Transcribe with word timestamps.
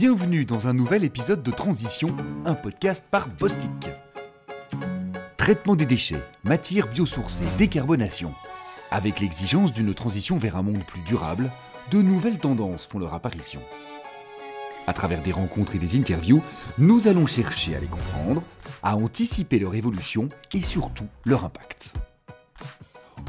Bienvenue 0.00 0.44
dans 0.44 0.68
un 0.68 0.74
nouvel 0.74 1.02
épisode 1.02 1.42
de 1.42 1.50
Transition, 1.50 2.16
un 2.44 2.54
podcast 2.54 3.02
par 3.10 3.28
Bostik. 3.28 3.90
Traitement 5.36 5.74
des 5.74 5.86
déchets, 5.86 6.22
matières 6.44 6.86
biosourcées, 6.86 7.42
décarbonation. 7.58 8.32
Avec 8.92 9.18
l'exigence 9.18 9.72
d'une 9.72 9.92
transition 9.94 10.38
vers 10.38 10.56
un 10.56 10.62
monde 10.62 10.84
plus 10.84 11.00
durable, 11.00 11.50
de 11.90 12.00
nouvelles 12.00 12.38
tendances 12.38 12.86
font 12.86 13.00
leur 13.00 13.12
apparition. 13.12 13.60
À 14.86 14.92
travers 14.92 15.20
des 15.20 15.32
rencontres 15.32 15.74
et 15.74 15.80
des 15.80 15.98
interviews, 15.98 16.44
nous 16.78 17.08
allons 17.08 17.26
chercher 17.26 17.74
à 17.74 17.80
les 17.80 17.88
comprendre, 17.88 18.44
à 18.84 18.94
anticiper 18.94 19.58
leur 19.58 19.74
évolution 19.74 20.28
et 20.54 20.62
surtout 20.62 21.08
leur 21.24 21.44
impact. 21.44 21.94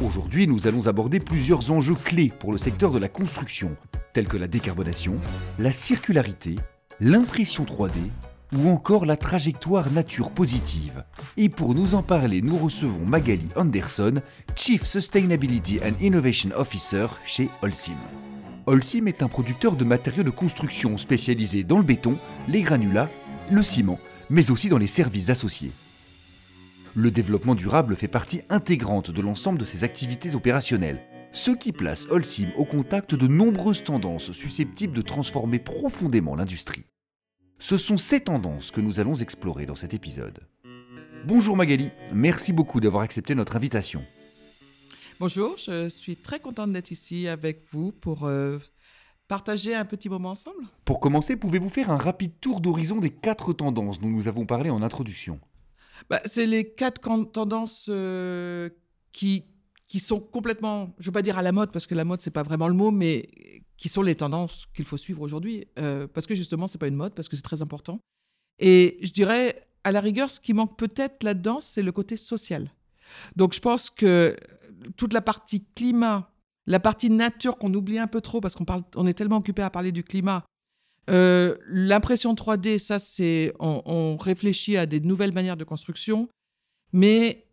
Aujourd'hui, 0.01 0.47
nous 0.47 0.65
allons 0.65 0.87
aborder 0.87 1.19
plusieurs 1.19 1.71
enjeux 1.71 1.95
clés 1.95 2.31
pour 2.39 2.53
le 2.53 2.57
secteur 2.57 2.91
de 2.91 2.99
la 2.99 3.09
construction, 3.09 3.75
tels 4.13 4.29
que 4.29 4.37
la 4.37 4.47
décarbonation, 4.47 5.15
la 5.59 5.73
circularité, 5.73 6.55
l'impression 7.01 7.65
3D 7.65 8.09
ou 8.55 8.69
encore 8.69 9.05
la 9.05 9.17
trajectoire 9.17 9.91
nature 9.91 10.31
positive. 10.31 11.03
Et 11.35 11.49
pour 11.49 11.75
nous 11.75 11.95
en 11.95 12.01
parler, 12.01 12.41
nous 12.41 12.57
recevons 12.57 13.05
Magali 13.05 13.49
Anderson, 13.57 14.21
Chief 14.55 14.83
Sustainability 14.85 15.79
and 15.83 16.01
Innovation 16.01 16.51
Officer 16.55 17.07
chez 17.25 17.49
Holcim. 17.61 17.97
Holcim 18.67 19.05
est 19.05 19.21
un 19.21 19.27
producteur 19.27 19.75
de 19.75 19.83
matériaux 19.83 20.23
de 20.23 20.29
construction 20.29 20.95
spécialisé 20.95 21.65
dans 21.65 21.77
le 21.77 21.83
béton, 21.83 22.17
les 22.47 22.61
granulats, 22.61 23.09
le 23.51 23.63
ciment, 23.63 23.99
mais 24.29 24.49
aussi 24.49 24.69
dans 24.69 24.77
les 24.77 24.87
services 24.87 25.29
associés. 25.29 25.71
Le 26.95 27.11
développement 27.11 27.53
durable 27.53 27.95
fait 27.95 28.07
partie 28.07 28.41
intégrante 28.49 29.11
de 29.11 29.21
l'ensemble 29.21 29.59
de 29.59 29.65
ses 29.65 29.83
activités 29.83 30.33
opérationnelles, 30.33 31.01
ce 31.31 31.51
qui 31.51 31.71
place 31.71 32.07
Holcim 32.09 32.49
au 32.55 32.65
contact 32.65 33.13
de 33.13 33.27
nombreuses 33.27 33.83
tendances 33.83 34.31
susceptibles 34.31 34.95
de 34.95 35.03
transformer 35.03 35.59
profondément 35.59 36.35
l'industrie. 36.35 36.85
Ce 37.59 37.77
sont 37.77 37.99
ces 37.99 38.21
tendances 38.21 38.71
que 38.71 38.81
nous 38.81 38.99
allons 38.99 39.13
explorer 39.13 39.67
dans 39.67 39.75
cet 39.75 39.93
épisode. 39.93 40.39
Bonjour 41.27 41.55
Magali, 41.55 41.91
merci 42.11 42.53
beaucoup 42.53 42.79
d'avoir 42.79 43.03
accepté 43.03 43.35
notre 43.35 43.55
invitation. 43.55 44.03
Bonjour, 45.19 45.57
je 45.57 45.89
suis 45.89 46.15
très 46.15 46.39
contente 46.39 46.71
d'être 46.71 46.91
ici 46.91 47.27
avec 47.27 47.61
vous 47.71 47.91
pour 47.91 48.25
euh, 48.25 48.57
partager 49.27 49.75
un 49.75 49.85
petit 49.85 50.09
moment 50.09 50.29
ensemble. 50.29 50.63
Pour 50.85 50.99
commencer, 50.99 51.35
pouvez-vous 51.35 51.69
faire 51.69 51.91
un 51.91 51.97
rapide 51.97 52.39
tour 52.41 52.61
d'horizon 52.61 52.97
des 52.97 53.11
quatre 53.11 53.53
tendances 53.53 53.99
dont 53.99 54.07
nous 54.07 54.27
avons 54.27 54.45
parlé 54.47 54.71
en 54.71 54.81
introduction? 54.81 55.39
Bah, 56.09 56.21
c'est 56.25 56.45
les 56.45 56.71
quatre 56.73 57.01
tendances 57.31 57.87
euh, 57.89 58.69
qui, 59.11 59.45
qui 59.87 59.99
sont 59.99 60.19
complètement, 60.19 60.93
je 60.97 61.03
ne 61.03 61.05
veux 61.07 61.11
pas 61.11 61.21
dire 61.21 61.37
à 61.37 61.41
la 61.41 61.51
mode, 61.51 61.71
parce 61.71 61.87
que 61.87 61.95
la 61.95 62.05
mode, 62.05 62.21
ce 62.21 62.29
n'est 62.29 62.33
pas 62.33 62.43
vraiment 62.43 62.67
le 62.67 62.73
mot, 62.73 62.91
mais 62.91 63.29
qui 63.77 63.89
sont 63.89 64.01
les 64.01 64.15
tendances 64.15 64.65
qu'il 64.73 64.85
faut 64.85 64.97
suivre 64.97 65.21
aujourd'hui, 65.21 65.67
euh, 65.79 66.07
parce 66.07 66.27
que 66.27 66.35
justement, 66.35 66.67
ce 66.67 66.77
n'est 66.77 66.79
pas 66.79 66.87
une 66.87 66.95
mode, 66.95 67.13
parce 67.13 67.29
que 67.29 67.35
c'est 67.35 67.41
très 67.41 67.61
important. 67.61 67.99
Et 68.59 68.99
je 69.01 69.11
dirais, 69.11 69.67
à 69.83 69.91
la 69.91 70.01
rigueur, 70.01 70.29
ce 70.29 70.39
qui 70.39 70.53
manque 70.53 70.77
peut-être 70.77 71.23
là-dedans, 71.23 71.61
c'est 71.61 71.81
le 71.81 71.91
côté 71.91 72.17
social. 72.17 72.71
Donc 73.35 73.53
je 73.53 73.59
pense 73.59 73.89
que 73.89 74.35
toute 74.97 75.13
la 75.13 75.21
partie 75.21 75.65
climat, 75.75 76.31
la 76.67 76.79
partie 76.79 77.09
nature 77.09 77.57
qu'on 77.57 77.73
oublie 77.73 77.99
un 77.99 78.07
peu 78.07 78.21
trop, 78.21 78.41
parce 78.41 78.55
qu'on 78.55 78.65
on 78.95 79.07
est 79.07 79.13
tellement 79.13 79.37
occupé 79.37 79.61
à 79.61 79.69
parler 79.69 79.91
du 79.91 80.03
climat, 80.03 80.43
euh, 81.09 81.55
l'impression 81.67 82.33
3D, 82.33 82.77
ça, 82.77 82.99
c'est. 82.99 83.53
On, 83.59 84.17
réfléchit 84.17 84.77
à 84.77 84.85
des 84.85 84.99
nouvelles 84.99 85.31
manières 85.31 85.57
de 85.57 85.63
construction, 85.63 86.29
mais 86.93 87.45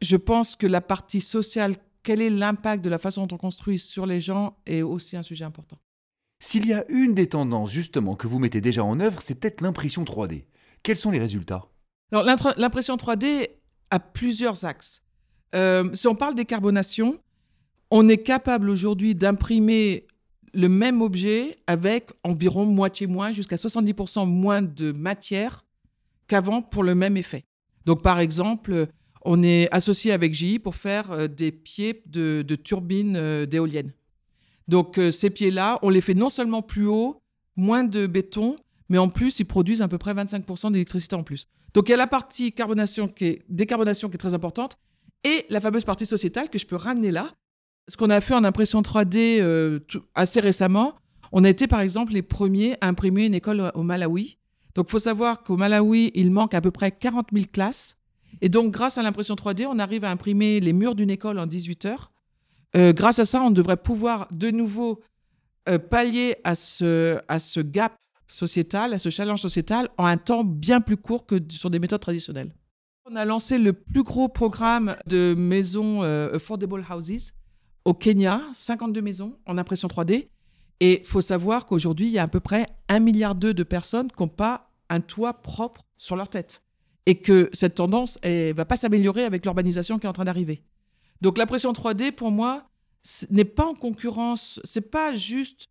je 0.00 0.16
pense 0.16 0.56
que 0.56 0.66
la 0.66 0.80
partie 0.80 1.20
sociale, 1.20 1.76
quel 2.02 2.20
est 2.20 2.30
l'impact 2.30 2.84
de 2.84 2.90
la 2.90 2.98
façon 2.98 3.26
dont 3.26 3.36
on 3.36 3.38
construit 3.38 3.78
sur 3.78 4.06
les 4.06 4.20
gens, 4.20 4.56
est 4.66 4.82
aussi 4.82 5.16
un 5.16 5.22
sujet 5.22 5.44
important. 5.44 5.78
S'il 6.40 6.66
y 6.66 6.72
a 6.72 6.84
une 6.88 7.14
des 7.14 7.28
tendances, 7.28 7.70
justement, 7.70 8.16
que 8.16 8.26
vous 8.26 8.40
mettez 8.40 8.60
déjà 8.60 8.84
en 8.84 8.98
œuvre, 8.98 9.22
c'est 9.22 9.36
peut-être 9.36 9.60
l'impression 9.60 10.02
3D. 10.02 10.44
Quels 10.82 10.96
sont 10.96 11.12
les 11.12 11.20
résultats? 11.20 11.66
Alors, 12.10 12.24
l'impression 12.56 12.96
3D 12.96 13.48
a 13.90 14.00
plusieurs 14.00 14.64
axes. 14.64 15.02
Euh, 15.54 15.88
si 15.94 16.08
on 16.08 16.14
parle 16.14 16.34
décarbonation, 16.34 17.18
on 17.90 18.08
est 18.08 18.18
capable 18.18 18.70
aujourd'hui 18.70 19.14
d'imprimer 19.14 20.06
le 20.54 20.68
même 20.68 21.02
objet 21.02 21.58
avec 21.66 22.10
environ 22.24 22.66
moitié 22.66 23.06
moins, 23.06 23.32
jusqu'à 23.32 23.56
70% 23.56 24.26
moins 24.26 24.62
de 24.62 24.92
matière 24.92 25.64
qu'avant 26.26 26.62
pour 26.62 26.82
le 26.82 26.94
même 26.94 27.16
effet. 27.16 27.44
Donc, 27.86 28.02
par 28.02 28.20
exemple, 28.20 28.86
on 29.24 29.42
est 29.42 29.68
associé 29.72 30.12
avec 30.12 30.34
GE 30.34 30.58
pour 30.58 30.74
faire 30.74 31.10
euh, 31.12 31.28
des 31.28 31.52
pieds 31.52 32.02
de, 32.06 32.42
turbines 32.54 33.16
euh, 33.16 33.46
d'éoliennes. 33.46 33.92
Donc, 34.68 34.98
euh, 34.98 35.10
ces 35.10 35.30
pieds-là, 35.30 35.78
on 35.82 35.90
les 35.90 36.00
fait 36.00 36.14
non 36.14 36.28
seulement 36.28 36.62
plus 36.62 36.86
haut, 36.86 37.20
moins 37.56 37.84
de 37.84 38.06
béton, 38.06 38.56
mais 38.88 38.98
en 38.98 39.08
plus, 39.08 39.40
ils 39.40 39.44
produisent 39.44 39.82
à 39.82 39.88
peu 39.88 39.98
près 39.98 40.14
25% 40.14 40.72
d'électricité 40.72 41.16
en 41.16 41.22
plus. 41.22 41.46
Donc, 41.74 41.88
il 41.88 41.92
y 41.92 41.94
a 41.94 41.98
la 41.98 42.06
partie 42.06 42.52
décarbonation 43.48 44.08
qui 44.08 44.14
est 44.14 44.18
très 44.18 44.34
importante 44.34 44.76
et 45.24 45.46
la 45.48 45.60
fameuse 45.60 45.84
partie 45.84 46.06
sociétale 46.06 46.50
que 46.50 46.58
je 46.58 46.66
peux 46.66 46.76
ramener 46.76 47.10
là, 47.10 47.32
ce 47.88 47.96
qu'on 47.96 48.10
a 48.10 48.20
fait 48.20 48.34
en 48.34 48.44
impression 48.44 48.80
3D 48.82 49.40
euh, 49.40 49.80
assez 50.14 50.40
récemment, 50.40 50.94
on 51.32 51.44
a 51.44 51.48
été 51.48 51.66
par 51.66 51.80
exemple 51.80 52.12
les 52.12 52.22
premiers 52.22 52.76
à 52.80 52.88
imprimer 52.88 53.26
une 53.26 53.34
école 53.34 53.72
au 53.74 53.82
Malawi. 53.82 54.38
Donc 54.74 54.86
il 54.88 54.92
faut 54.92 54.98
savoir 54.98 55.42
qu'au 55.42 55.56
Malawi, 55.56 56.10
il 56.14 56.30
manque 56.30 56.54
à 56.54 56.60
peu 56.60 56.70
près 56.70 56.92
40 56.92 57.28
000 57.32 57.46
classes. 57.52 57.96
Et 58.40 58.48
donc 58.48 58.72
grâce 58.72 58.98
à 58.98 59.02
l'impression 59.02 59.34
3D, 59.34 59.66
on 59.68 59.78
arrive 59.78 60.04
à 60.04 60.10
imprimer 60.10 60.60
les 60.60 60.72
murs 60.72 60.94
d'une 60.94 61.10
école 61.10 61.38
en 61.38 61.46
18 61.46 61.84
heures. 61.86 62.12
Euh, 62.76 62.92
grâce 62.92 63.18
à 63.18 63.24
ça, 63.24 63.42
on 63.42 63.50
devrait 63.50 63.76
pouvoir 63.76 64.28
de 64.30 64.50
nouveau 64.50 65.00
euh, 65.68 65.78
pallier 65.78 66.36
à 66.44 66.54
ce, 66.54 67.20
à 67.28 67.38
ce 67.38 67.60
gap 67.60 67.94
sociétal, 68.26 68.94
à 68.94 68.98
ce 68.98 69.10
challenge 69.10 69.40
sociétal, 69.40 69.90
en 69.98 70.06
un 70.06 70.16
temps 70.16 70.44
bien 70.44 70.80
plus 70.80 70.96
court 70.96 71.26
que 71.26 71.36
sur 71.50 71.68
des 71.68 71.78
méthodes 71.78 72.00
traditionnelles. 72.00 72.54
On 73.10 73.16
a 73.16 73.24
lancé 73.26 73.58
le 73.58 73.74
plus 73.74 74.04
gros 74.04 74.28
programme 74.28 74.96
de 75.06 75.34
maisons 75.36 76.02
Affordable 76.02 76.86
Houses 76.88 77.32
au 77.84 77.94
Kenya, 77.94 78.42
52 78.52 79.00
maisons 79.00 79.36
en 79.46 79.58
impression 79.58 79.88
3D. 79.88 80.28
Et 80.80 81.00
il 81.00 81.06
faut 81.06 81.20
savoir 81.20 81.66
qu'aujourd'hui, 81.66 82.06
il 82.06 82.12
y 82.12 82.18
a 82.18 82.24
à 82.24 82.28
peu 82.28 82.40
près 82.40 82.66
1,2 82.88 83.00
milliard 83.00 83.34
de 83.34 83.62
personnes 83.62 84.10
qui 84.10 84.22
n'ont 84.22 84.28
pas 84.28 84.70
un 84.88 85.00
toit 85.00 85.34
propre 85.34 85.82
sur 85.96 86.16
leur 86.16 86.28
tête. 86.28 86.62
Et 87.06 87.16
que 87.16 87.50
cette 87.52 87.76
tendance 87.76 88.18
ne 88.24 88.52
va 88.52 88.64
pas 88.64 88.76
s'améliorer 88.76 89.24
avec 89.24 89.44
l'urbanisation 89.44 89.98
qui 89.98 90.06
est 90.06 90.08
en 90.08 90.12
train 90.12 90.24
d'arriver. 90.24 90.62
Donc 91.20 91.38
l'impression 91.38 91.72
3D, 91.72 92.12
pour 92.12 92.30
moi, 92.30 92.64
n'est 93.30 93.44
pas 93.44 93.66
en 93.66 93.74
concurrence. 93.74 94.60
C'est 94.64 94.90
pas 94.90 95.14
juste 95.14 95.68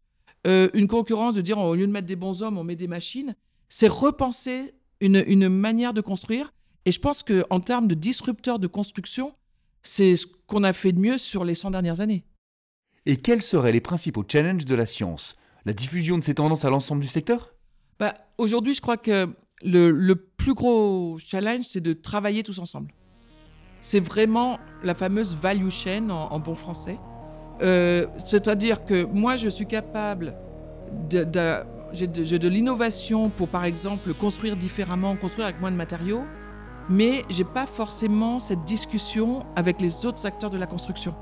euh, 0.48 0.70
une 0.74 0.88
concurrence 0.88 1.36
de 1.36 1.42
dire 1.42 1.58
au 1.58 1.76
lieu 1.76 1.88
de 1.88 1.92
mettre 1.92 2.08
des 2.08 2.16
bons 2.16 2.42
hommes, 2.42 2.58
on 2.58 2.64
met 2.64 2.76
des 2.76 2.88
machines. 2.88 3.36
C'est 3.70 3.88
repenser 3.88 4.74
une, 5.00 5.24
une 5.28 5.50
manière 5.50 5.94
de 5.94 6.02
construire. 6.02 6.54
Et 6.86 6.92
je 6.92 7.00
pense 7.00 7.24
qu'en 7.24 7.60
termes 7.60 7.88
de 7.88 7.96
disrupteurs 7.96 8.60
de 8.60 8.68
construction, 8.68 9.34
c'est 9.84 10.16
ce 10.16 10.26
qu'on 10.48 10.64
a 10.64 10.74
fait 10.74 10.92
de 10.92 11.00
mieux 11.00 11.18
sur 11.18 11.46
les 11.46 11.56
100 11.56 11.72
dernières 11.72 12.02
années. 12.02 12.24
Et 13.06 13.18
quels 13.18 13.42
seraient 13.42 13.72
les 13.72 13.82
principaux 13.82 14.24
challenges 14.28 14.66
de 14.66 14.76
la 14.76 14.86
science? 14.86 15.36
La 15.66 15.74
diffusion 15.74 16.18
de 16.18 16.24
ces 16.24 16.36
tendances 16.36 16.66
à 16.66 16.70
l'ensemble 16.70 17.02
du 17.02 17.08
secteur? 17.08 17.54
Bah, 18.00 18.14
Aujourd'hui, 18.38 18.74
je 18.74 18.82
crois 18.82 18.98
que 18.98 19.30
le, 19.64 20.14
plus 20.16 20.54
gros 20.54 21.18
challenge, 21.20 21.66
c'est 21.66 21.82
de 21.82 21.94
travailler 21.94 22.44
tous 22.44 22.60
ensemble. 22.60 22.94
C'est 23.82 24.00
vraiment 24.00 24.60
la 24.84 24.96
fameuse 24.96 25.36
value 25.36 25.70
chain 25.70 26.10
en, 26.10 26.40
bon 26.40 26.56
français. 26.56 27.00
Euh, 27.62 28.08
c'est-à-dire 28.24 28.86
que 28.86 29.04
moi, 29.04 29.38
je 29.38 29.50
suis 29.50 29.68
capable 29.68 30.36
de, 31.10 31.26
j'ai 31.94 32.08
de 32.08 32.48
l'innovation 32.48 33.30
pour, 33.30 33.48
par 33.48 33.66
exemple, 33.66 34.14
construire 34.14 34.56
différemment, 34.56 35.16
construire 35.16 35.48
avec 35.48 35.60
moins 35.60 35.72
de 35.72 35.76
matériaux 35.76 36.24
mais 36.90 37.24
j'ai 37.30 37.44
pas 37.44 37.66
forcément 37.66 38.40
cette 38.40 38.64
discussion 38.64 39.46
avec 39.56 39.82
les 39.82 40.06
autres 40.06 40.26
acteurs 40.26 40.50
de 40.50 40.58
la 40.58 40.68
construction. 40.68 41.14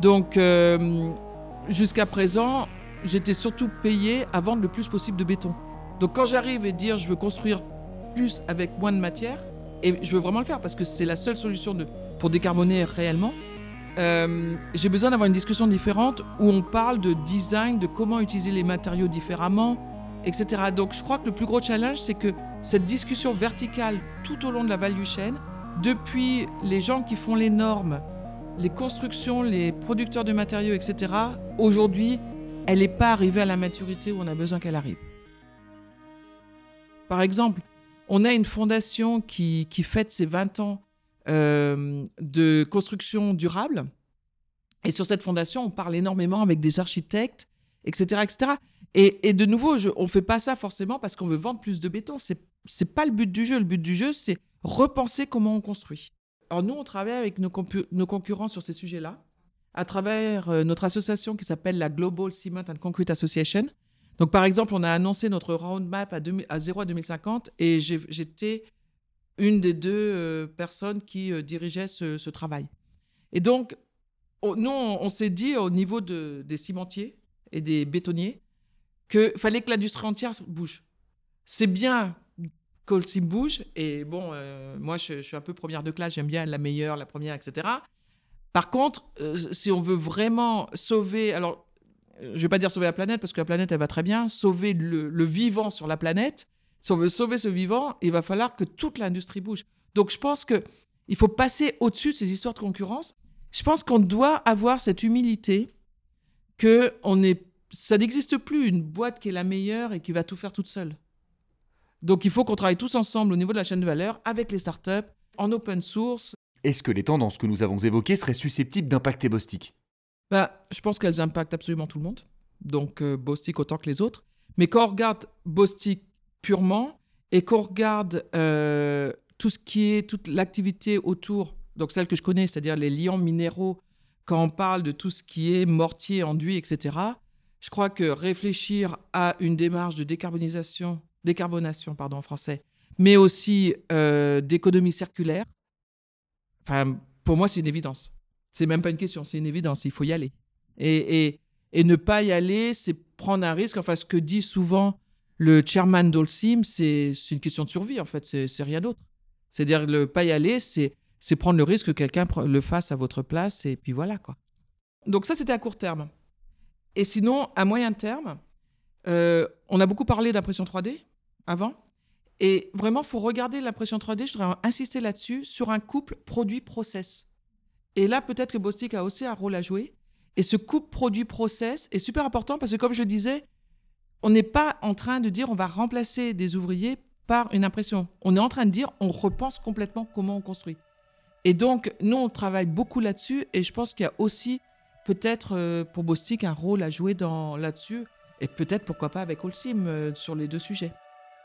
Donc, 0.00 0.36
euh, 0.36 1.10
jusqu'à 1.68 2.06
présent, 2.06 2.68
j'étais 3.04 3.34
surtout 3.34 3.70
payé 3.82 4.26
à 4.32 4.40
vendre 4.40 4.62
le 4.62 4.68
plus 4.68 4.88
possible 4.88 5.16
de 5.16 5.24
béton. 5.24 5.54
Donc, 6.00 6.14
quand 6.14 6.26
j'arrive 6.26 6.66
et 6.66 6.72
dire 6.72 6.98
je 6.98 7.08
veux 7.08 7.16
construire 7.16 7.62
plus 8.14 8.42
avec 8.48 8.78
moins 8.78 8.92
de 8.92 8.98
matière, 8.98 9.38
et 9.82 9.98
je 10.02 10.12
veux 10.12 10.20
vraiment 10.20 10.40
le 10.40 10.46
faire 10.46 10.60
parce 10.60 10.74
que 10.74 10.84
c'est 10.84 11.04
la 11.04 11.16
seule 11.16 11.36
solution 11.36 11.76
pour 12.18 12.30
décarboner 12.30 12.84
réellement, 12.84 13.32
euh, 13.98 14.56
j'ai 14.74 14.88
besoin 14.88 15.10
d'avoir 15.10 15.26
une 15.26 15.32
discussion 15.32 15.66
différente 15.66 16.22
où 16.38 16.50
on 16.50 16.62
parle 16.62 17.00
de 17.00 17.14
design, 17.24 17.78
de 17.78 17.86
comment 17.86 18.20
utiliser 18.20 18.50
les 18.50 18.62
matériaux 18.62 19.08
différemment, 19.08 19.76
etc. 20.24 20.64
Donc 20.74 20.92
je 20.92 21.02
crois 21.02 21.18
que 21.18 21.26
le 21.26 21.32
plus 21.32 21.46
gros 21.46 21.62
challenge, 21.62 21.98
c'est 21.98 22.14
que 22.14 22.28
cette 22.66 22.84
discussion 22.84 23.32
verticale 23.32 24.00
tout 24.24 24.44
au 24.44 24.50
long 24.50 24.64
de 24.64 24.68
la 24.68 24.76
value 24.76 25.04
chain, 25.04 25.34
depuis 25.84 26.48
les 26.64 26.80
gens 26.80 27.04
qui 27.04 27.14
font 27.14 27.36
les 27.36 27.48
normes, 27.48 28.00
les 28.58 28.70
constructions, 28.70 29.44
les 29.44 29.70
producteurs 29.70 30.24
de 30.24 30.32
matériaux, 30.32 30.74
etc., 30.74 31.12
aujourd'hui, 31.58 32.18
elle 32.66 32.80
n'est 32.80 32.88
pas 32.88 33.12
arrivée 33.12 33.42
à 33.42 33.44
la 33.44 33.56
maturité 33.56 34.10
où 34.10 34.18
on 34.20 34.26
a 34.26 34.34
besoin 34.34 34.58
qu'elle 34.58 34.74
arrive. 34.74 34.96
Par 37.08 37.22
exemple, 37.22 37.60
on 38.08 38.24
a 38.24 38.32
une 38.32 38.44
fondation 38.44 39.20
qui, 39.20 39.68
fête 39.84 40.10
ses 40.10 40.26
20 40.26 40.58
ans 40.58 40.82
euh, 41.28 42.04
de 42.20 42.66
construction 42.68 43.32
durable. 43.32 43.86
Et 44.82 44.90
sur 44.90 45.06
cette 45.06 45.22
fondation, 45.22 45.66
on 45.66 45.70
parle 45.70 45.94
énormément 45.94 46.42
avec 46.42 46.58
des 46.58 46.80
architectes, 46.80 47.46
etc., 47.84 48.22
etc. 48.24 48.52
Et, 48.98 49.34
de 49.34 49.44
nouveau, 49.44 49.76
on 49.96 50.04
ne 50.04 50.08
fait 50.08 50.22
pas 50.22 50.38
ça 50.38 50.56
forcément 50.56 50.98
parce 50.98 51.16
qu'on 51.16 51.26
veut 51.26 51.36
vendre 51.36 51.60
plus 51.60 51.80
de 51.80 51.88
béton. 51.88 52.16
N'est 52.80 52.90
pas 52.90 53.04
le 53.06 53.12
but 53.12 53.30
du 53.30 53.44
jeu. 53.44 53.58
Le 53.58 53.64
but 53.64 53.80
du 53.80 53.94
jeu, 53.94 54.12
c'est 54.12 54.38
repenser 54.62 55.26
comment 55.26 55.54
on 55.54 55.60
construit. 55.60 56.12
Alors 56.50 56.62
nous, 56.62 56.74
on 56.74 56.84
travaille 56.84 57.14
avec 57.14 57.38
nos, 57.38 57.50
concurrents 57.50 58.48
sur 58.48 58.62
ces 58.62 58.72
sujets-là, 58.72 59.22
à 59.74 59.84
travers 59.84 60.48
euh, 60.48 60.64
notre 60.64 60.84
association 60.84 61.36
qui 61.36 61.44
s'appelle 61.44 61.78
la 61.78 61.88
Global 61.88 62.32
Cement 62.32 62.64
and 62.68 62.76
Concrete 62.80 63.10
Association. 63.10 63.66
Donc 64.18 64.30
par 64.30 64.44
exemple, 64.44 64.74
on 64.74 64.82
a 64.82 64.90
annoncé 64.90 65.28
notre 65.28 65.54
roadmap 65.54 66.12
à, 66.12 66.20
à 66.48 66.58
0 66.58 66.80
à 66.80 66.84
2050 66.84 67.50
et 67.58 67.80
j'étais 67.80 68.64
une 69.38 69.60
des 69.60 69.74
deux 69.74 69.90
euh, 69.92 70.46
personnes 70.46 71.02
qui 71.02 71.32
euh, 71.32 71.42
dirigeaient 71.42 71.88
ce, 71.88 72.30
travail. 72.30 72.66
Et 73.32 73.40
donc, 73.40 73.76
nous, 74.42 74.70
on, 74.70 75.08
s'est 75.08 75.30
dit 75.30 75.56
au 75.56 75.70
niveau 75.70 76.00
des 76.00 76.56
cimentiers 76.56 77.18
et 77.52 77.60
des 77.60 77.84
bétonniers 77.84 78.40
qu'il 79.08 79.32
fallait 79.36 79.60
que 79.60 79.70
l'industrie 79.70 80.06
entière 80.06 80.32
bouge. 80.46 80.84
C'est 81.44 81.66
bien 81.66 82.16
le 82.94 83.20
bouge, 83.20 83.64
et 83.74 84.04
bon, 84.04 84.30
euh, 84.32 84.76
moi, 84.78 84.96
je, 84.96 85.22
suis 85.22 85.36
un 85.36 85.40
peu 85.40 85.54
première 85.54 85.82
de 85.82 85.90
classe, 85.90 86.14
j'aime 86.14 86.26
bien 86.26 86.44
la 86.44 86.58
meilleure, 86.58 86.96
la 86.96 87.06
première, 87.06 87.34
etc. 87.34 87.66
Par 88.52 88.70
contre, 88.70 89.04
si 89.52 89.70
on 89.70 89.80
veut 89.80 89.96
vraiment 89.96 90.68
sauver, 90.72 91.34
alors, 91.34 91.66
je 92.20 92.28
ne 92.28 92.38
vais 92.38 92.48
pas 92.48 92.58
dire 92.58 92.70
sauver 92.70 92.86
la 92.86 92.92
planète, 92.92 93.20
parce 93.20 93.32
que 93.32 93.40
la 93.40 93.44
planète, 93.44 93.72
elle 93.72 93.78
va 93.78 93.88
très 93.88 94.02
bien, 94.02 94.28
sauver 94.28 94.72
le 94.72 95.24
vivant 95.24 95.68
sur 95.68 95.86
la 95.86 95.96
planète, 95.96 96.46
si 96.86 96.92
on 96.92 96.96
veut 96.96 97.08
sauver 97.08 97.36
ce 97.36 97.48
vivant, 97.48 97.96
il 98.00 98.12
va 98.12 98.22
falloir 98.22 98.54
que 98.54 98.62
toute 98.62 98.98
l'industrie 98.98 99.40
bouge. 99.40 99.64
Donc 99.96 100.10
je 100.10 100.18
pense 100.18 100.44
qu'il 100.44 101.16
faut 101.16 101.26
passer 101.26 101.76
au-dessus 101.80 102.12
de 102.12 102.16
ces 102.16 102.30
histoires 102.30 102.54
de 102.54 102.60
concurrence. 102.60 103.16
Je 103.50 103.64
pense 103.64 103.82
qu'on 103.82 103.98
doit 103.98 104.36
avoir 104.36 104.80
cette 104.80 105.02
humilité 105.02 105.74
que 106.58 106.94
on 107.02 107.24
est, 107.24 107.44
ça 107.70 107.98
n'existe 107.98 108.38
plus 108.38 108.68
une 108.68 108.82
boîte 108.82 109.18
qui 109.18 109.30
est 109.30 109.32
la 109.32 109.42
meilleure 109.42 109.92
et 109.94 110.00
qui 110.00 110.12
va 110.12 110.22
tout 110.22 110.36
faire 110.36 110.52
toute 110.52 110.68
seule. 110.68 110.96
Donc 112.06 112.24
il 112.24 112.30
faut 112.30 112.44
qu'on 112.44 112.54
travaille 112.54 112.76
tous 112.76 112.94
ensemble 112.94 113.32
au 113.32 113.36
niveau 113.36 113.50
de 113.50 113.58
la 113.58 113.64
chaîne 113.64 113.80
de 113.80 113.84
valeur 113.84 114.20
avec 114.24 114.52
les 114.52 114.60
startups, 114.60 115.10
en 115.38 115.50
open 115.50 115.82
source. 115.82 116.36
Est-ce 116.62 116.84
que 116.84 116.92
les 116.92 117.02
tendances 117.02 117.36
que 117.36 117.48
nous 117.48 117.64
avons 117.64 117.78
évoquées 117.78 118.14
seraient 118.14 118.32
susceptibles 118.32 118.86
d'impacter 118.86 119.28
Bostik? 119.28 119.74
Bah, 120.30 120.68
Je 120.70 120.80
pense 120.80 121.00
qu'elles 121.00 121.20
impactent 121.20 121.52
absolument 121.52 121.88
tout 121.88 121.98
le 121.98 122.04
monde. 122.04 122.20
Donc 122.60 123.02
euh, 123.02 123.16
Bostik 123.16 123.58
autant 123.58 123.76
que 123.76 123.86
les 123.86 124.00
autres. 124.00 124.22
Mais 124.56 124.68
quand 124.68 124.84
on 124.84 124.86
regarde 124.86 125.26
Bostik 125.44 126.04
purement 126.42 127.00
et 127.32 127.42
qu'on 127.42 127.62
regarde 127.62 128.24
euh, 128.36 129.12
tout 129.36 129.50
ce 129.50 129.58
qui 129.58 129.94
est 129.94 130.08
toute 130.08 130.28
l'activité 130.28 130.98
autour, 130.98 131.56
donc 131.74 131.90
celle 131.90 132.06
que 132.06 132.14
je 132.14 132.22
connais, 132.22 132.46
c'est-à-dire 132.46 132.76
les 132.76 132.88
liants 132.88 133.18
minéraux, 133.18 133.80
quand 134.26 134.40
on 134.40 134.48
parle 134.48 134.84
de 134.84 134.92
tout 134.92 135.10
ce 135.10 135.24
qui 135.24 135.56
est 135.56 135.66
mortier, 135.66 136.22
enduit, 136.22 136.56
etc., 136.56 136.96
je 137.58 137.70
crois 137.70 137.90
que 137.90 138.04
réfléchir 138.04 138.96
à 139.12 139.34
une 139.40 139.56
démarche 139.56 139.96
de 139.96 140.04
décarbonisation, 140.04 141.00
décarbonation 141.26 141.94
pardon, 141.94 142.16
en 142.16 142.22
français, 142.22 142.62
mais 142.98 143.16
aussi 143.16 143.74
euh, 143.92 144.40
d'économie 144.40 144.92
circulaire, 144.92 145.44
enfin, 146.66 146.98
pour 147.24 147.36
moi, 147.36 147.48
c'est 147.48 147.60
une 147.60 147.66
évidence. 147.66 148.14
C'est 148.52 148.66
même 148.66 148.80
pas 148.80 148.90
une 148.90 148.96
question, 148.96 149.24
c'est 149.24 149.36
une 149.36 149.46
évidence. 149.46 149.84
Il 149.84 149.90
faut 149.90 150.04
y 150.04 150.12
aller. 150.12 150.32
Et, 150.78 151.26
et, 151.26 151.40
et 151.72 151.84
ne 151.84 151.96
pas 151.96 152.22
y 152.22 152.32
aller, 152.32 152.72
c'est 152.72 152.94
prendre 152.94 153.46
un 153.46 153.52
risque. 153.52 153.76
Enfin, 153.76 153.96
ce 153.96 154.06
que 154.06 154.16
dit 154.16 154.40
souvent 154.40 154.98
le 155.38 155.62
chairman 155.64 156.10
d'Olsim, 156.10 156.62
c'est 156.64 157.12
une 157.30 157.40
question 157.40 157.64
de 157.64 157.70
survie, 157.70 158.00
en 158.00 158.06
fait, 158.06 158.24
c'est 158.24 158.62
rien 158.62 158.80
d'autre. 158.80 159.00
C'est-à-dire, 159.50 159.86
le 159.86 160.06
pas 160.06 160.24
y 160.24 160.32
aller, 160.32 160.60
c'est 160.60 160.94
prendre 161.38 161.58
le 161.58 161.64
risque 161.64 161.86
que 161.86 161.92
quelqu'un 161.92 162.26
le 162.46 162.60
fasse 162.60 162.92
à 162.92 162.96
votre 162.96 163.22
place, 163.22 163.66
et 163.66 163.76
puis 163.76 163.92
voilà, 163.92 164.16
quoi. 164.16 164.36
Donc 165.06 165.26
ça, 165.26 165.36
c'était 165.36 165.52
à 165.52 165.58
court 165.58 165.76
terme. 165.76 166.08
Et 166.94 167.04
sinon, 167.04 167.48
à 167.54 167.64
moyen 167.64 167.92
terme, 167.92 168.38
euh, 169.06 169.46
on 169.68 169.80
a 169.80 169.86
beaucoup 169.86 170.04
parlé 170.04 170.32
d'impression 170.32 170.64
3D 170.64 171.00
avant. 171.46 171.74
Et 172.40 172.70
vraiment, 172.74 173.02
il 173.02 173.06
faut 173.06 173.18
regarder 173.18 173.60
l'impression 173.60 173.98
3D, 173.98 174.26
je 174.26 174.32
voudrais 174.34 174.56
insister 174.62 175.00
là-dessus, 175.00 175.44
sur 175.44 175.70
un 175.70 175.80
couple 175.80 176.16
produit-process. 176.26 177.26
Et 177.96 178.08
là, 178.08 178.20
peut-être 178.20 178.52
que 178.52 178.58
Bostik 178.58 178.92
a 178.94 179.04
aussi 179.04 179.24
un 179.24 179.32
rôle 179.32 179.54
à 179.54 179.62
jouer. 179.62 179.94
Et 180.36 180.42
ce 180.42 180.56
couple 180.56 180.90
produit-process 180.90 181.88
est 181.92 181.98
super 181.98 182.26
important 182.26 182.58
parce 182.58 182.72
que, 182.72 182.76
comme 182.76 182.92
je 182.92 183.00
le 183.00 183.06
disais, 183.06 183.46
on 184.22 184.28
n'est 184.28 184.42
pas 184.42 184.76
en 184.82 184.94
train 184.94 185.20
de 185.20 185.30
dire 185.30 185.50
on 185.50 185.54
va 185.54 185.66
remplacer 185.66 186.34
des 186.34 186.56
ouvriers 186.56 186.98
par 187.26 187.48
une 187.52 187.64
impression. 187.64 188.06
On 188.20 188.36
est 188.36 188.40
en 188.40 188.50
train 188.50 188.66
de 188.66 188.70
dire 188.70 188.90
on 189.00 189.08
repense 189.08 189.58
complètement 189.58 190.06
comment 190.14 190.36
on 190.36 190.40
construit. 190.42 190.76
Et 191.44 191.54
donc, 191.54 191.94
nous, 192.02 192.16
on 192.16 192.28
travaille 192.28 192.66
beaucoup 192.66 193.00
là-dessus 193.00 193.46
et 193.54 193.62
je 193.62 193.72
pense 193.72 193.94
qu'il 193.94 194.04
y 194.04 194.08
a 194.08 194.12
aussi 194.18 194.60
peut-être 195.06 195.56
euh, 195.56 195.84
pour 195.84 196.04
Bostik 196.04 196.44
un 196.44 196.52
rôle 196.52 196.82
à 196.82 196.90
jouer 196.90 197.14
là-dessus 197.14 198.04
et 198.40 198.48
peut-être 198.48 198.84
pourquoi 198.84 199.08
pas 199.08 199.22
avec 199.22 199.42
Holcim 199.44 199.86
euh, 199.86 200.14
sur 200.14 200.34
les 200.34 200.48
deux 200.48 200.58
sujets. 200.58 200.92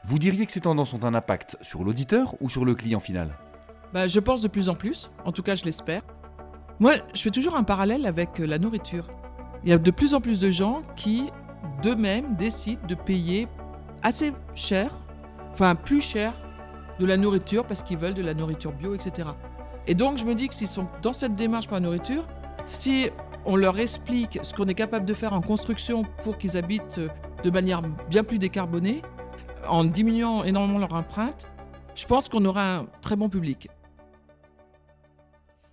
Vous 0.03 0.18
diriez 0.18 0.45
que 0.48 0.51
ces 0.51 0.62
tendances 0.62 0.94
ont 0.94 1.03
un 1.03 1.13
impact 1.13 1.57
sur 1.62 1.83
l'auditeur 1.83 2.36
ou 2.42 2.50
sur 2.50 2.65
le 2.65 2.74
client 2.74 3.00
final? 3.00 3.30
Bah, 3.94 4.07
Je 4.07 4.19
pense 4.19 4.42
de 4.42 4.48
plus 4.48 4.68
en 4.68 4.75
plus, 4.75 5.12
en 5.25 5.31
tout 5.31 5.44
cas 5.44 5.56
je 5.56 5.63
l'espère. 5.63 6.01
Moi, 6.80 6.94
je 7.13 7.21
fais 7.21 7.30
toujours 7.30 7.56
un 7.56 7.63
parallèle 7.63 8.07
avec 8.07 8.39
euh, 8.39 8.48
la 8.48 8.57
nourriture. 8.57 9.07
Il 9.63 9.69
y 9.69 9.74
a 9.74 9.77
de 9.77 9.92
plus 9.92 10.15
en 10.15 10.21
plus 10.21 10.39
de 10.39 10.50
gens 10.50 10.81
qui 10.95 11.30
d'eux-mêmes 11.83 12.36
décident 12.36 12.81
de 12.88 12.95
payer 12.95 13.48
assez 14.01 14.33
cher, 14.56 14.92
enfin 15.53 15.75
plus 15.75 16.01
cher, 16.01 16.33
de 17.00 17.06
la 17.06 17.18
nourriture 17.18 17.65
parce 17.65 17.83
qu'ils 17.83 17.98
veulent 17.98 18.15
de 18.15 18.24
la 18.24 18.33
nourriture 18.33 18.71
bio, 18.71 18.95
etc. 18.95 19.30
Et 19.86 19.94
donc 19.94 20.18
je 20.18 20.25
me 20.25 20.33
dis 20.33 20.48
que 20.48 20.56
s'ils 20.56 20.68
sont 20.68 20.88
dans 21.03 21.13
cette 21.13 21.36
démarche 21.36 21.68
pour 21.68 21.75
la 21.75 21.81
nourriture, 21.81 22.27
si 22.65 23.12
on 23.45 23.56
leur 23.56 23.77
explique 23.77 24.39
ce 24.42 24.56
qu'on 24.56 24.65
est 24.68 24.74
capable 24.74 25.06
de 25.06 25.13
faire 25.13 25.33
en 25.33 25.42
construction 25.42 26.03
pour 26.24 26.39
qu'ils 26.39 26.57
habitent 26.57 27.00
de 27.44 27.50
manière 27.51 27.83
bien 28.09 28.24
plus 28.24 28.39
décarbonée, 28.39 29.03
en 29.67 29.83
diminuant 29.83 30.43
énormément 30.43 30.79
leur 30.79 30.93
empreinte, 30.93 31.47
je 31.95 32.05
pense 32.05 32.29
qu'on 32.29 32.45
aura 32.45 32.77
un 32.77 32.85
très 33.01 33.15
bon 33.15 33.29
public. 33.29 33.69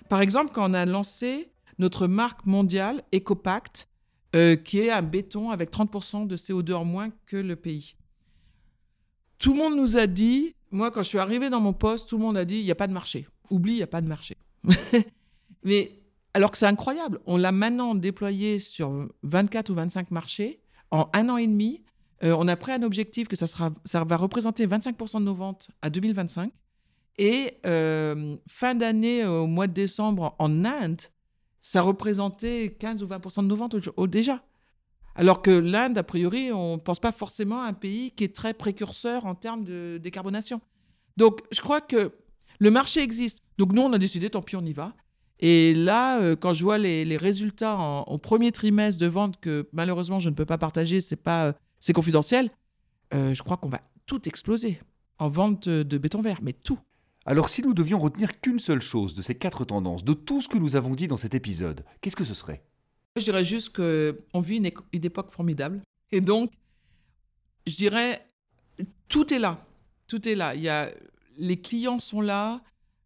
Par 0.09 0.21
exemple, 0.21 0.51
quand 0.53 0.71
on 0.71 0.75
a 0.75 0.87
lancé 0.87 1.53
notre 1.79 2.07
marque 2.07 2.45
mondiale 2.47 3.03
EcoPact, 3.15 3.89
euh, 4.37 4.57
qui 4.57 4.81
est 4.81 4.91
un 4.91 5.03
béton 5.03 5.51
avec 5.51 5.71
30% 5.71 6.27
de 6.27 6.37
CO2 6.37 6.75
en 6.75 6.85
moins 6.85 7.11
que 7.27 7.37
le 7.37 7.57
pays. 7.57 7.95
Tout 9.39 9.53
le 9.53 9.59
monde 9.59 9.77
nous 9.77 9.97
a 9.97 10.07
dit, 10.07 10.55
moi 10.71 10.91
quand 10.91 11.03
je 11.03 11.09
suis 11.09 11.19
arrivé 11.19 11.49
dans 11.49 11.61
mon 11.61 11.73
poste, 11.73 12.09
tout 12.09 12.19
le 12.19 12.25
monde 12.25 12.37
a 12.37 12.45
dit, 12.45 12.59
il 12.59 12.65
n'y 12.65 12.71
a 12.71 12.75
pas 12.75 12.89
de 12.89 12.93
marché. 12.93 13.27
Oublie, 13.51 13.73
il 13.73 13.77
n'y 13.77 13.83
a 13.83 13.87
pas 13.87 14.03
de 14.03 14.09
marché. 14.09 14.37
Mais 15.65 15.93
alors 16.35 16.51
que 16.51 16.59
c'est 16.59 16.67
incroyable, 16.67 17.21
on 17.25 17.37
l'a 17.39 17.53
maintenant 17.53 17.95
déployé 17.95 18.59
sur 18.59 19.09
24 19.23 19.71
ou 19.71 19.75
25 19.75 20.11
marchés 20.11 20.61
en 20.91 21.09
un 21.15 21.29
an 21.31 21.37
et 21.37 21.47
demi. 21.47 21.83
Euh, 22.25 22.35
on 22.39 22.49
a 22.49 22.57
pris 22.57 22.73
un 22.73 22.83
objectif 22.83 23.29
que 23.29 23.37
ça, 23.37 23.47
sera, 23.47 23.71
ça 23.85 24.03
va 24.05 24.17
représenter 24.17 24.67
25% 24.67 25.21
de 25.21 25.25
nos 25.25 25.35
ventes 25.35 25.69
à 25.83 25.91
2025. 25.91 26.53
Et 27.19 27.59
euh, 27.67 28.37
fin 28.47 28.75
d'année, 28.75 29.25
au 29.25 29.47
mois 29.47 29.67
de 29.67 29.73
décembre, 29.73 30.35
en 30.39 30.65
Inde, 30.65 31.03
ça 31.61 31.83
représentait 31.83 32.77
15 32.79 33.03
ou 33.03 33.07
20 33.07 33.43
de 33.43 33.43
nos 33.43 33.57
ventes 33.57 33.77
déjà. 34.09 34.43
Alors 35.15 35.43
que 35.43 35.51
l'Inde, 35.51 35.99
a 35.99 36.05
priori, 36.05 36.53
on 36.53 36.75
ne 36.75 36.81
pense 36.81 37.01
pas 37.01 37.11
forcément 37.11 37.63
à 37.63 37.67
un 37.67 37.73
pays 37.73 38.13
qui 38.13 38.23
est 38.23 38.35
très 38.35 38.55
précurseur 38.55 39.27
en 39.27 39.35
termes 39.35 39.65
de 39.65 39.99
décarbonation. 40.01 40.61
Donc, 41.17 41.41
je 41.51 41.61
crois 41.61 41.81
que 41.81 42.13
le 42.61 42.71
marché 42.71 43.03
existe. 43.03 43.43
Donc, 43.59 43.73
nous, 43.73 43.83
on 43.83 43.93
a 43.93 43.99
décidé, 43.99 44.31
tant 44.31 44.43
pis, 44.43 44.55
on 44.55 44.65
y 44.65 44.73
va. 44.73 44.95
Et 45.41 45.75
là, 45.75 46.21
euh, 46.21 46.37
quand 46.37 46.53
je 46.53 46.63
vois 46.63 46.79
les, 46.79 47.17
résultats 47.17 47.77
au 48.07 48.19
premier 48.19 48.53
trimestre 48.53 49.01
de 49.01 49.07
vente 49.07 49.41
que 49.41 49.69
malheureusement 49.73 50.19
je 50.19 50.31
ne 50.31 50.35
peux 50.35 50.47
pas 50.47 50.59
partager, 50.59 51.01
c'est 51.01 51.17
pas, 51.17 51.55
c'est 51.81 51.93
confidentiel, 51.93 52.51
euh, 53.15 53.35
je 53.35 53.43
crois 53.43 53.57
qu'on 53.57 53.69
va 53.69 53.81
tout 54.07 54.29
exploser 54.29 54.81
en 55.19 55.29
vente 55.29 55.69
de 55.69 55.99
béton 55.99 56.23
vert, 56.23 56.39
mais 56.43 56.53
tout. 56.53 56.79
Alors 57.25 57.49
si 57.49 57.63
nous 57.63 57.75
devions 57.75 57.99
retenir 57.99 58.41
qu'une 58.41 58.59
seule 58.59 58.81
chose 58.81 59.15
de 59.15 59.23
ces 59.23 59.35
quatre 59.35 59.65
tendances, 59.65 60.05
de 60.05 60.15
tout 60.15 60.41
ce 60.41 60.49
que 60.49 60.57
nous 60.57 60.77
avons 60.77 60.95
dit 60.95 61.09
dans 61.09 61.17
cet 61.17 61.35
épisode, 61.35 61.85
qu'est-ce 62.01 62.17
que 62.17 62.25
ce 62.25 62.35
serait? 62.35 62.63
Je 63.17 63.25
dirais 63.25 63.45
juste 63.45 63.77
qu'on 63.77 64.41
vit 64.41 64.57
une, 64.57 65.05
époque 65.05 65.31
formidable. 65.31 65.83
Et 66.13 66.21
donc, 66.21 66.53
je 67.67 67.77
dirais, 67.77 68.27
tout 69.09 69.35
est 69.35 69.39
là. 69.39 69.67
Tout 70.07 70.27
est 70.29 70.35
là. 70.35 70.55
Il 70.55 70.63
y 70.63 70.69
a, 70.69 70.91
les 71.37 71.61
clients 71.61 71.99
sont 71.99 72.21
là, 72.21 72.63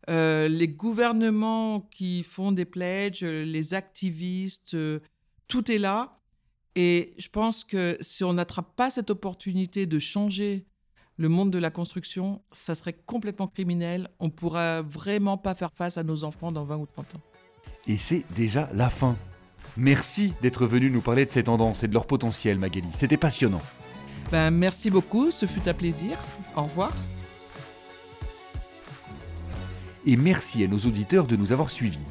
euh, 0.08 0.48
les 0.48 0.68
gouvernements 0.68 1.80
qui 1.80 2.22
font 2.22 2.52
des 2.52 2.64
pledges, 2.64 3.24
les 3.24 3.74
activistes, 3.74 4.74
euh, 4.74 5.00
tout 5.48 5.70
est 5.70 5.78
là. 5.78 6.20
Et 6.74 7.14
je 7.18 7.28
pense 7.28 7.64
que 7.64 7.98
si 8.00 8.24
on 8.24 8.32
n'attrape 8.34 8.74
pas 8.76 8.90
cette 8.90 9.10
opportunité 9.10 9.86
de 9.86 9.98
changer 9.98 10.64
le 11.18 11.28
monde 11.28 11.50
de 11.50 11.58
la 11.58 11.70
construction, 11.70 12.42
ça 12.52 12.74
serait 12.74 12.94
complètement 12.94 13.46
criminel. 13.46 14.08
On 14.18 14.26
ne 14.26 14.30
pourra 14.30 14.82
vraiment 14.82 15.36
pas 15.36 15.54
faire 15.54 15.72
face 15.74 15.98
à 15.98 16.02
nos 16.02 16.24
enfants 16.24 16.50
dans 16.50 16.64
20 16.64 16.76
ou 16.78 16.86
30 16.86 17.16
ans. 17.16 17.20
Et 17.86 17.96
c'est 17.96 18.24
déjà 18.34 18.70
la 18.74 18.88
fin. 18.88 19.16
Merci 19.76 20.34
d'être 20.42 20.66
venu 20.66 20.90
nous 20.90 21.00
parler 21.00 21.26
de 21.26 21.30
ces 21.30 21.44
tendances 21.44 21.82
et 21.82 21.88
de 21.88 21.94
leur 21.94 22.06
potentiel, 22.06 22.58
Magali. 22.58 22.88
C'était 22.92 23.16
passionnant. 23.16 23.62
Ben, 24.30 24.50
merci 24.50 24.90
beaucoup, 24.90 25.30
ce 25.30 25.46
fut 25.46 25.66
un 25.68 25.74
plaisir. 25.74 26.18
Au 26.56 26.62
revoir. 26.62 26.92
Et 30.04 30.16
merci 30.16 30.64
à 30.64 30.66
nos 30.66 30.78
auditeurs 30.78 31.26
de 31.26 31.36
nous 31.36 31.52
avoir 31.52 31.70
suivis. 31.70 32.04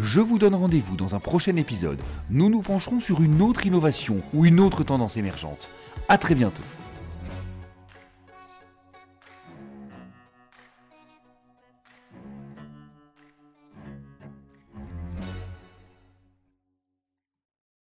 Je 0.00 0.20
vous 0.20 0.38
donne 0.38 0.54
rendez-vous 0.54 0.96
dans 0.96 1.14
un 1.14 1.20
prochain 1.20 1.56
épisode. 1.56 2.00
Nous 2.30 2.48
nous 2.48 2.62
pencherons 2.62 3.00
sur 3.00 3.22
une 3.22 3.42
autre 3.42 3.66
innovation 3.66 4.22
ou 4.32 4.46
une 4.46 4.60
autre 4.60 4.84
tendance 4.84 5.16
émergente. 5.16 5.70
A 6.08 6.18
très 6.18 6.34
bientôt. 6.34 6.62